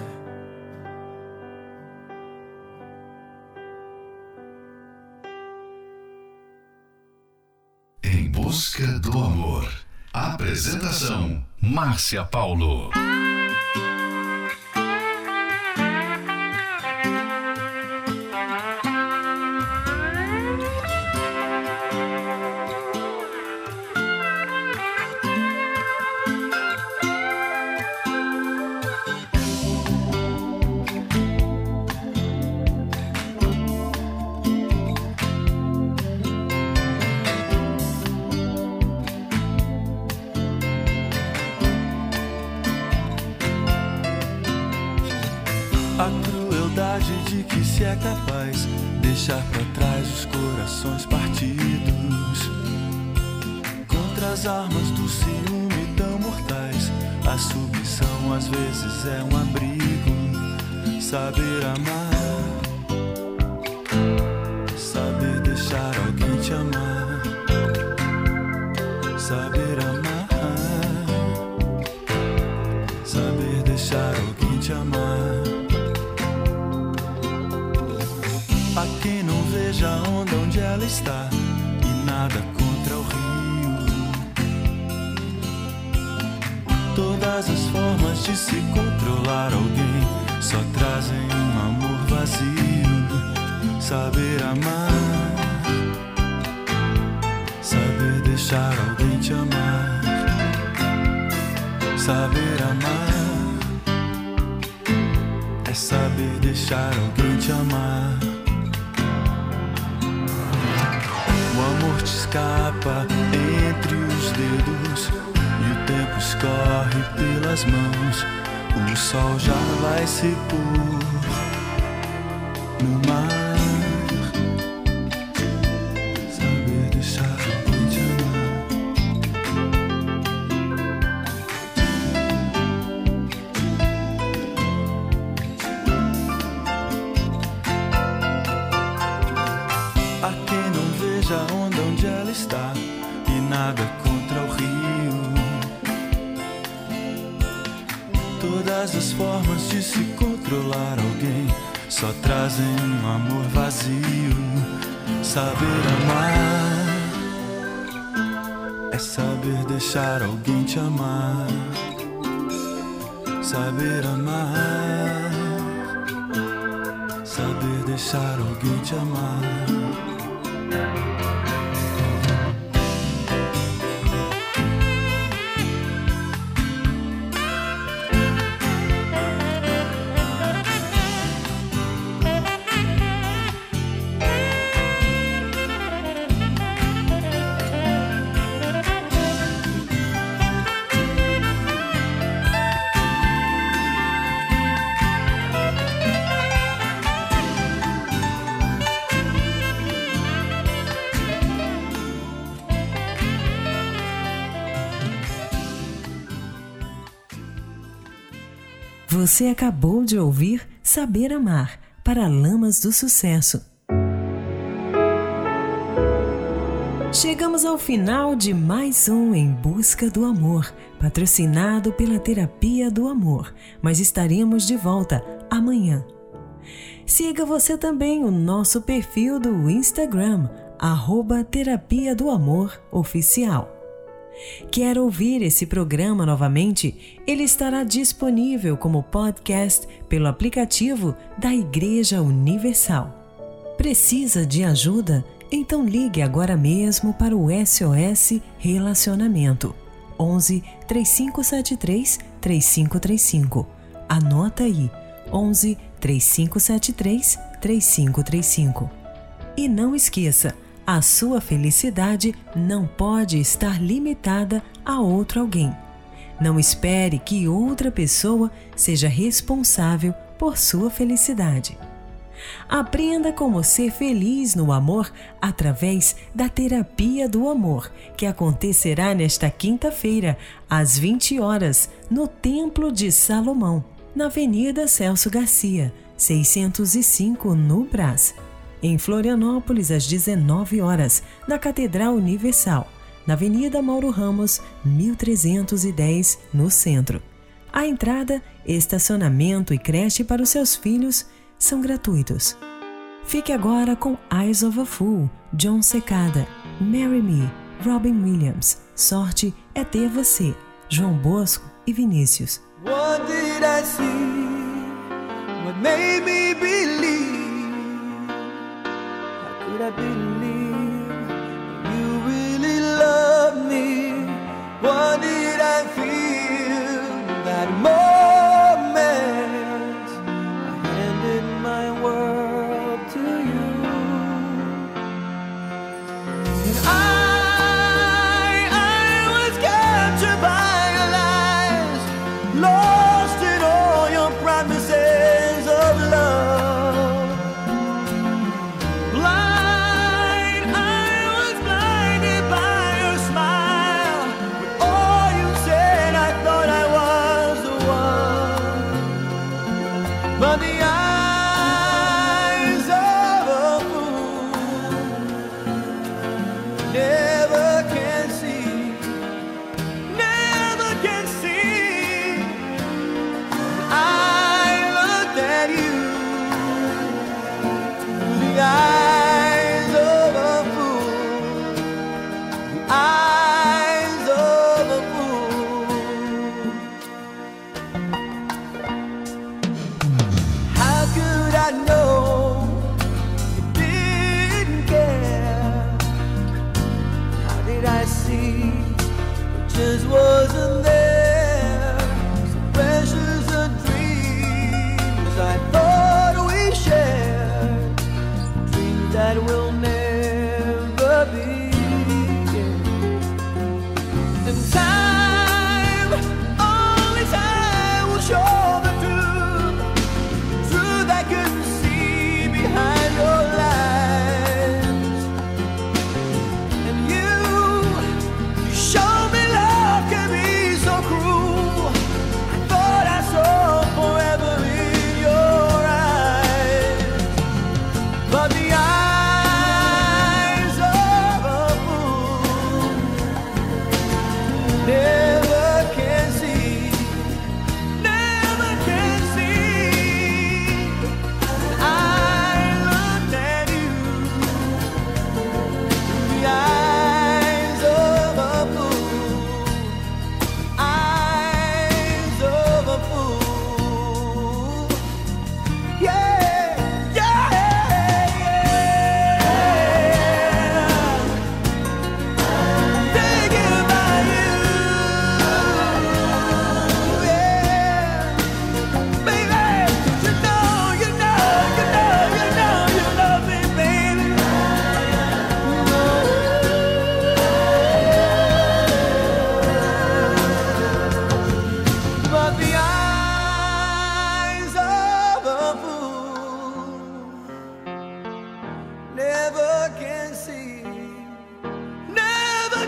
Em 8.04 8.30
busca 8.30 8.86
do 9.00 9.18
amor. 9.18 9.68
Apresentação: 10.12 11.42
Márcia 11.60 12.22
Paulo. 12.24 12.90
A 46.02 46.10
crueldade 46.28 47.16
de 47.26 47.44
que 47.44 47.64
se 47.64 47.84
é 47.84 47.94
capaz 47.94 48.66
deixar 49.00 49.40
para 49.52 49.64
trás 49.72 50.08
os 50.12 50.24
corações 50.24 51.06
partidos. 51.06 52.50
Contra 53.86 54.32
as 54.32 54.44
armas 54.44 54.90
do 54.90 55.08
ciúme 55.08 55.94
tão 55.96 56.18
mortais, 56.18 56.90
a 57.24 57.38
submissão 57.38 58.32
às 58.36 58.48
vezes 58.48 59.06
é 59.06 59.22
um 59.22 59.36
abrigo. 59.42 61.00
Saber 61.00 61.64
amar, 61.66 62.48
saber 64.76 65.40
deixar 65.42 65.92
alguém 66.04 66.36
te 66.40 66.52
amar, 66.52 67.22
saber 69.16 69.78
amar, 69.84 70.28
saber 73.04 73.62
deixar 73.62 74.16
alguém 74.16 74.58
te 74.58 74.72
amar. 74.72 75.21
Todas 87.32 87.48
as 87.48 87.66
formas 87.68 88.24
de 88.24 88.36
se 88.36 88.56
controlar 88.74 89.54
alguém. 89.54 90.06
Só 90.38 90.58
trazem 90.74 91.16
um 91.16 91.60
amor 91.60 92.06
vazio. 92.06 93.80
Saber 93.80 94.42
amar, 94.42 94.90
saber 97.62 98.20
deixar 98.22 98.74
alguém 98.86 99.18
te 99.18 99.32
amar, 99.32 100.02
saber 101.96 102.62
amar. 102.70 103.58
É 105.70 105.72
saber 105.72 106.38
deixar 106.42 106.92
alguém 106.98 107.38
te 107.38 107.50
amar. 107.50 108.18
O 111.56 111.60
amor 111.60 112.02
te 112.02 112.14
escapa 112.14 113.06
entre 113.70 113.96
os 113.96 114.32
dedos 114.32 115.31
e 116.32 116.36
escorre 116.36 117.02
pelas 117.16 117.64
mãos. 117.64 118.26
O 118.74 118.96
sol 118.96 119.38
já 119.38 119.52
vai 119.82 120.06
se 120.06 120.34
pôr 120.48 120.58
no 122.82 123.08
formas 149.22 149.68
de 149.68 149.80
se 149.80 150.02
controlar 150.18 150.96
alguém 150.98 151.46
só 151.88 152.12
trazem 152.22 152.66
um 152.66 153.08
amor 153.08 153.44
vazio. 153.50 154.34
Saber 155.22 155.82
amar 155.96 156.82
é 158.92 158.98
saber 158.98 159.64
deixar 159.68 160.22
alguém 160.22 160.64
te 160.64 160.78
amar. 160.80 161.46
Saber 163.42 164.04
amar, 164.06 165.30
saber 167.24 167.84
deixar 167.86 168.38
alguém 168.40 168.78
te 168.78 168.94
amar. 168.94 170.11
Você 209.22 209.46
acabou 209.46 210.04
de 210.04 210.18
ouvir 210.18 210.68
Saber 210.82 211.32
Amar 211.32 211.78
para 212.02 212.26
Lamas 212.26 212.80
do 212.80 212.90
Sucesso. 212.90 213.64
Chegamos 217.12 217.64
ao 217.64 217.78
final 217.78 218.34
de 218.34 218.52
mais 218.52 219.08
um 219.08 219.32
Em 219.32 219.48
Busca 219.48 220.10
do 220.10 220.24
Amor, 220.24 220.74
patrocinado 220.98 221.92
pela 221.92 222.18
Terapia 222.18 222.90
do 222.90 223.06
Amor, 223.06 223.54
mas 223.80 224.00
estaremos 224.00 224.66
de 224.66 224.76
volta 224.76 225.24
amanhã. 225.48 226.04
Siga 227.06 227.46
você 227.46 227.78
também 227.78 228.24
o 228.24 228.30
nosso 228.32 228.82
perfil 228.82 229.38
do 229.38 229.70
Instagram, 229.70 230.50
arroba 230.80 231.44
Terapia 231.44 232.12
do 232.12 232.28
Amor 232.28 232.76
Oficial. 232.90 233.81
Quer 234.70 234.98
ouvir 234.98 235.42
esse 235.42 235.66
programa 235.66 236.24
novamente? 236.24 237.18
Ele 237.26 237.42
estará 237.42 237.84
disponível 237.84 238.76
como 238.76 239.02
podcast 239.02 239.86
pelo 240.08 240.26
aplicativo 240.26 241.14
da 241.38 241.54
Igreja 241.54 242.22
Universal. 242.22 243.18
Precisa 243.76 244.46
de 244.46 244.64
ajuda? 244.64 245.24
Então 245.50 245.84
ligue 245.84 246.22
agora 246.22 246.56
mesmo 246.56 247.12
para 247.12 247.36
o 247.36 247.48
SOS 247.50 248.40
Relacionamento 248.58 249.74
11 250.18 250.62
3573 250.86 252.18
3535. 252.40 253.66
Anota 254.08 254.64
aí 254.64 254.90
11 255.32 255.76
3573 256.00 257.38
3535. 257.60 258.90
E 259.56 259.68
não 259.68 259.94
esqueça, 259.94 260.54
a 260.86 261.00
sua 261.00 261.40
felicidade 261.40 262.34
não 262.54 262.86
pode 262.86 263.38
estar 263.38 263.80
limitada 263.80 264.62
a 264.84 265.00
outro 265.00 265.40
alguém. 265.40 265.74
Não 266.40 266.58
espere 266.58 267.18
que 267.18 267.46
outra 267.46 267.90
pessoa 267.90 268.50
seja 268.74 269.08
responsável 269.08 270.12
por 270.38 270.58
sua 270.58 270.90
felicidade. 270.90 271.78
Aprenda 272.68 273.32
como 273.32 273.62
ser 273.62 273.92
feliz 273.92 274.56
no 274.56 274.72
amor 274.72 275.12
através 275.40 276.16
da 276.34 276.48
Terapia 276.48 277.28
do 277.28 277.48
Amor, 277.48 277.92
que 278.16 278.26
acontecerá 278.26 279.14
nesta 279.14 279.48
quinta-feira, 279.48 280.36
às 280.68 280.98
20 280.98 281.38
horas, 281.38 281.88
no 282.10 282.26
Templo 282.26 282.90
de 282.90 283.12
Salomão, 283.12 283.84
na 284.14 284.26
Avenida 284.26 284.88
Celso 284.88 285.30
Garcia, 285.30 285.94
605, 286.16 287.54
no 287.54 287.84
Brás. 287.84 288.34
Em 288.82 288.98
Florianópolis, 288.98 289.92
às 289.92 290.06
19 290.08 290.80
horas, 290.80 291.22
na 291.46 291.56
Catedral 291.56 292.14
Universal, 292.14 292.90
na 293.24 293.34
Avenida 293.34 293.80
Mauro 293.80 294.10
Ramos, 294.10 294.60
1310, 294.84 296.38
no 296.52 296.68
centro. 296.68 297.22
A 297.72 297.86
entrada, 297.86 298.42
estacionamento 298.66 299.72
e 299.72 299.78
creche 299.78 300.24
para 300.24 300.42
os 300.42 300.48
seus 300.48 300.74
filhos 300.74 301.26
são 301.56 301.80
gratuitos. 301.80 302.56
Fique 303.24 303.52
agora 303.52 303.94
com 303.94 304.18
Eyes 304.32 304.64
of 304.64 304.80
a 304.80 304.84
Fool, 304.84 305.30
John 305.52 305.80
Secada, 305.80 306.46
Marry 306.80 307.22
Me, 307.22 307.48
Robin 307.84 308.20
Williams. 308.20 308.82
Sorte 308.96 309.54
é 309.76 309.84
ter 309.84 310.08
você, 310.08 310.52
João 310.88 311.14
Bosco 311.14 311.64
e 311.86 311.92
Vinícius. 311.92 312.60
What 312.84 313.24
did 313.26 313.62
I 313.62 313.84
see? 313.84 314.02
What 315.64 315.78
made 315.80 316.24
me 316.24 316.54
believe? 316.54 317.31
Could 319.72 319.80
I 319.80 319.90
believe 319.90 320.71
believe. 411.32 411.71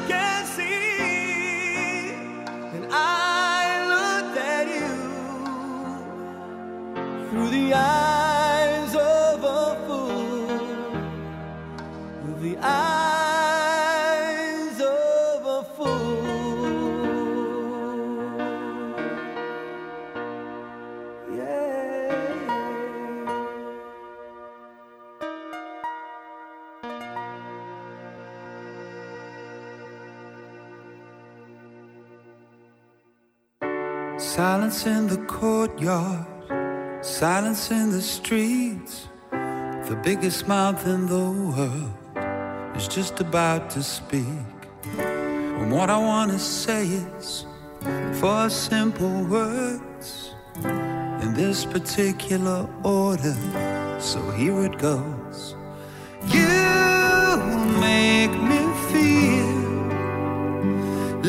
can 0.08 0.44
see 0.46 0.73
courtyard, 35.74 37.04
silence 37.04 37.70
in 37.70 37.90
the 37.90 38.00
streets. 38.00 39.08
The 39.30 40.00
biggest 40.02 40.48
mouth 40.48 40.86
in 40.86 41.06
the 41.06 41.30
world 41.30 42.76
is 42.76 42.88
just 42.88 43.20
about 43.20 43.70
to 43.70 43.82
speak. 43.82 44.24
And 44.98 45.70
what 45.70 45.90
I 45.90 45.98
want 45.98 46.30
to 46.32 46.38
say 46.38 46.86
is 46.86 47.46
four 48.20 48.48
simple 48.50 49.24
words 49.24 50.34
in 50.64 51.34
this 51.34 51.64
particular 51.64 52.68
order. 52.82 53.36
So 54.00 54.20
here 54.32 54.64
it 54.64 54.78
goes. 54.78 55.56
You 56.28 56.46
make 57.80 58.30
me 58.30 58.62
feel 58.90 59.54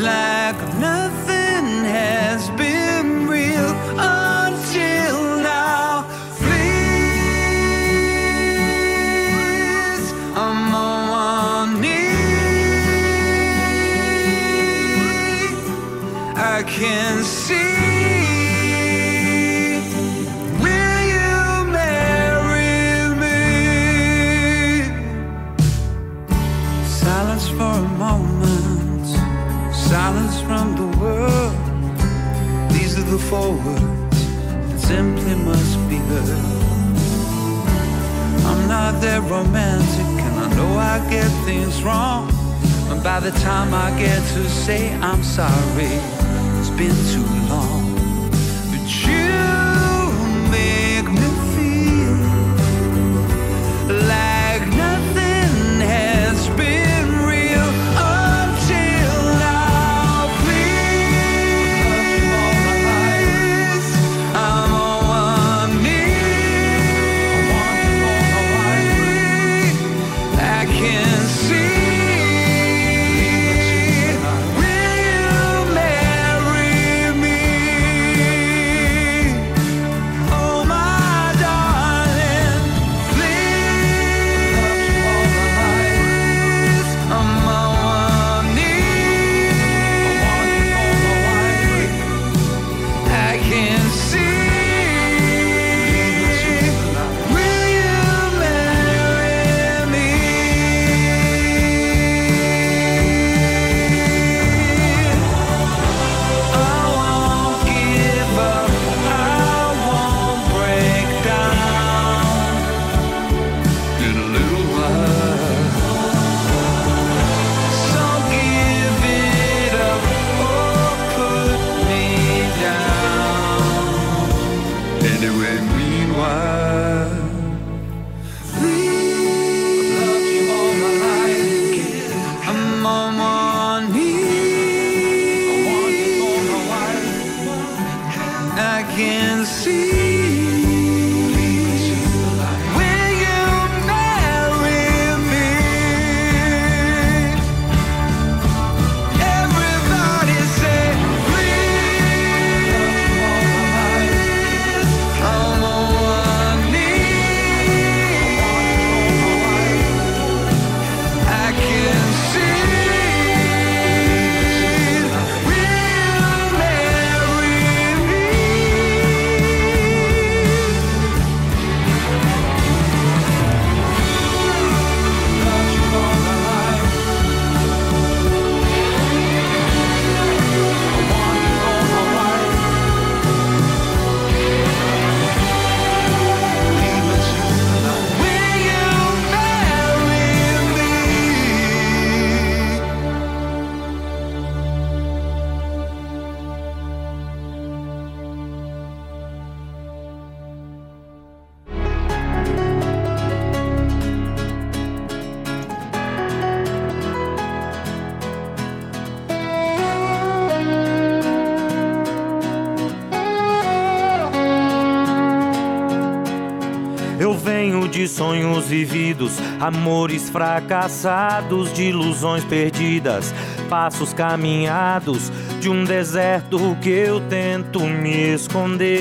like 0.01 0.57
nothing 0.79 1.14
silence 29.95 30.41
from 30.41 30.75
the 30.75 30.87
world. 30.99 31.55
These 32.73 32.99
are 32.99 33.07
the 33.15 33.17
four 33.29 33.51
words 33.65 34.19
that 34.67 34.79
simply 34.91 35.35
must 35.49 35.77
be 35.91 35.99
heard. 36.09 36.45
I'm 38.49 38.61
not 38.67 38.93
that 39.03 39.21
romantic, 39.35 40.11
and 40.25 40.35
I 40.45 40.47
know 40.57 40.71
I 40.93 40.95
get 41.09 41.29
things 41.45 41.81
wrong. 41.81 42.29
And 42.89 43.01
by 43.01 43.21
the 43.21 43.31
time 43.49 43.73
I 43.73 43.87
get 43.97 44.21
to 44.35 44.43
say 44.65 44.93
I'm 44.95 45.23
sorry, 45.23 45.93
it's 46.59 46.73
been 46.81 46.97
too 47.13 47.29
long. 47.53 47.84
Eu 217.65 217.71
venho 217.71 217.87
de 217.87 218.07
sonhos 218.07 218.67
vividos, 218.67 219.39
amores 219.59 220.29
fracassados, 220.29 221.73
de 221.73 221.85
ilusões 221.85 222.45
perdidas, 222.45 223.33
passos 223.67 224.13
caminhados 224.13 225.31
de 225.59 225.67
um 225.67 225.83
deserto 225.83 226.77
que 226.79 226.91
eu 226.91 227.19
tento 227.21 227.79
me 227.79 228.35
esconder. 228.35 228.91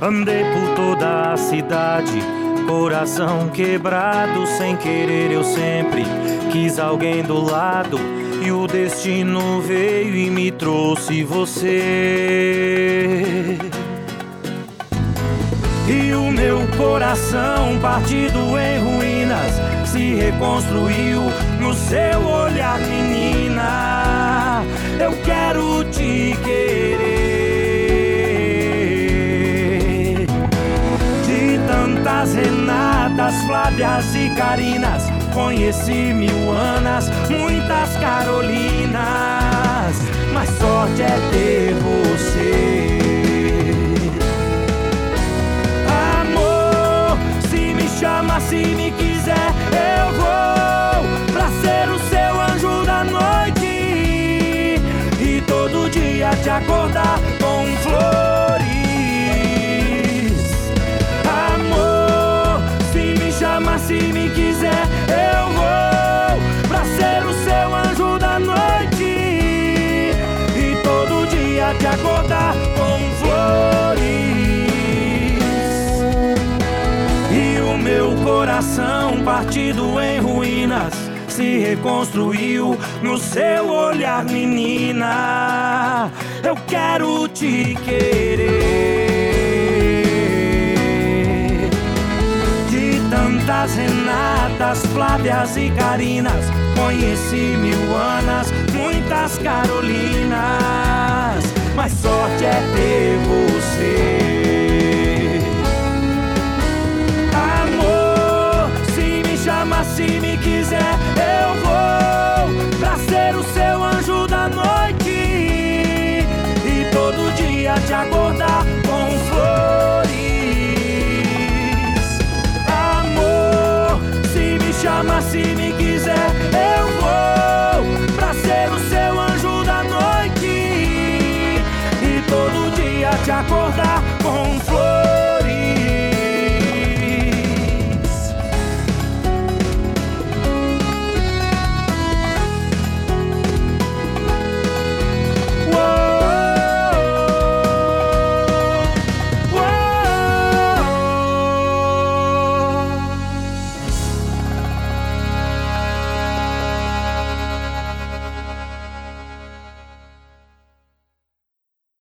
Andei 0.00 0.44
por 0.44 0.74
toda 0.76 1.32
a 1.32 1.36
cidade, 1.36 2.18
coração 2.66 3.50
quebrado, 3.50 4.46
sem 4.46 4.78
querer 4.78 5.30
eu 5.30 5.44
sempre 5.44 6.06
quis 6.50 6.78
alguém 6.78 7.22
do 7.22 7.38
lado. 7.38 7.98
E 8.42 8.50
o 8.50 8.66
destino 8.66 9.60
veio 9.60 10.16
e 10.16 10.30
me 10.30 10.50
trouxe 10.50 11.22
você. 11.22 12.62
E 15.92 16.14
o 16.14 16.32
meu 16.32 16.66
coração 16.78 17.78
partido 17.78 18.58
em 18.58 18.78
ruínas 18.78 19.60
se 19.84 20.14
reconstruiu 20.14 21.20
no 21.60 21.74
seu 21.74 22.26
olhar, 22.26 22.78
menina. 22.80 24.64
Eu 24.98 25.12
quero 25.22 25.84
te 25.90 26.34
querer. 26.42 27.36
De 31.26 31.58
tantas 31.68 32.34
Renatas, 32.36 33.34
Flávias 33.44 34.14
e 34.14 34.30
Carinas, 34.30 35.10
conheci 35.34 36.14
mil 36.14 36.50
Anas, 36.52 37.10
muitas 37.28 37.94
Carolinas. 37.98 39.12
se 48.52 48.74
me 48.74 48.90
quiser, 48.90 49.48
eu 49.72 50.12
vou 50.12 51.06
pra 51.32 51.48
ser 51.62 51.88
o 51.88 51.98
seu 52.10 52.38
anjo 52.38 52.84
da 52.84 53.02
noite 53.02 54.78
e 55.18 55.42
todo 55.46 55.88
dia 55.88 56.28
te 56.42 56.50
acordar 56.50 57.18
com 57.40 57.64
flores. 57.82 58.02
Amor, 61.54 62.60
se 62.92 63.14
me 63.18 63.32
chamar, 63.32 63.78
se 63.78 63.94
me 63.94 64.28
quiser, 64.28 64.84
eu 65.08 65.48
vou 65.58 66.38
pra 66.68 66.84
ser 66.84 67.24
o 67.24 67.32
seu 67.46 67.74
anjo 67.74 68.18
da 68.18 68.38
noite 68.38 70.12
e 70.54 70.76
todo 70.84 71.26
dia 71.26 71.74
te 71.78 71.86
acordar 71.86 72.54
com 72.76 72.81
coração 78.62 79.24
partido 79.24 80.00
em 80.00 80.20
ruínas 80.20 80.94
se 81.26 81.58
reconstruiu 81.58 82.78
no 83.02 83.18
seu 83.18 83.68
olhar, 83.68 84.24
menina. 84.24 86.08
Eu 86.44 86.54
quero 86.68 87.26
te 87.28 87.76
querer. 87.84 88.52
De 92.70 93.00
tantas 93.10 93.74
Renatas, 93.74 94.86
Flávias 94.92 95.56
e 95.56 95.70
Carinas, 95.70 96.44
conheci 96.76 97.56
mil 97.58 97.96
Anas, 97.96 98.52
muitas 98.72 99.38
Carolinas. 99.38 100.32
Mas 101.74 101.92
sorte 101.94 102.44
é 102.44 102.62
ter 102.74 103.18
você. 103.26 104.41
Se 109.94 110.20
me 110.20 110.38
quiser, 110.38 110.98
eu 111.16 111.54
vou 111.60 112.78
pra 112.78 112.96
ser 112.96 113.36
o 113.36 113.42
seu 113.42 113.84
anjo 113.84 114.26
da 114.26 114.48
noite 114.48 115.10
e 116.64 116.86
todo 116.90 117.34
dia 117.34 117.74
te 117.86 117.92
acordar 117.92 118.64
com 118.88 119.10
flores. 119.28 120.22
Amor, 122.68 124.00
se 124.32 124.58
me 124.64 124.72
chama, 124.72 125.20
se 125.20 125.42
me 125.54 125.72
quiser, 125.74 126.30
eu 126.52 126.88
vou 127.00 127.84
pra 128.16 128.32
ser 128.32 128.72
o 128.72 128.78
seu 128.88 129.20
anjo 129.20 129.62
da 129.64 129.84
noite 129.84 130.46
e 132.02 132.22
todo 132.30 132.74
dia 132.74 133.10
te 133.24 133.30
acordar 133.30 133.71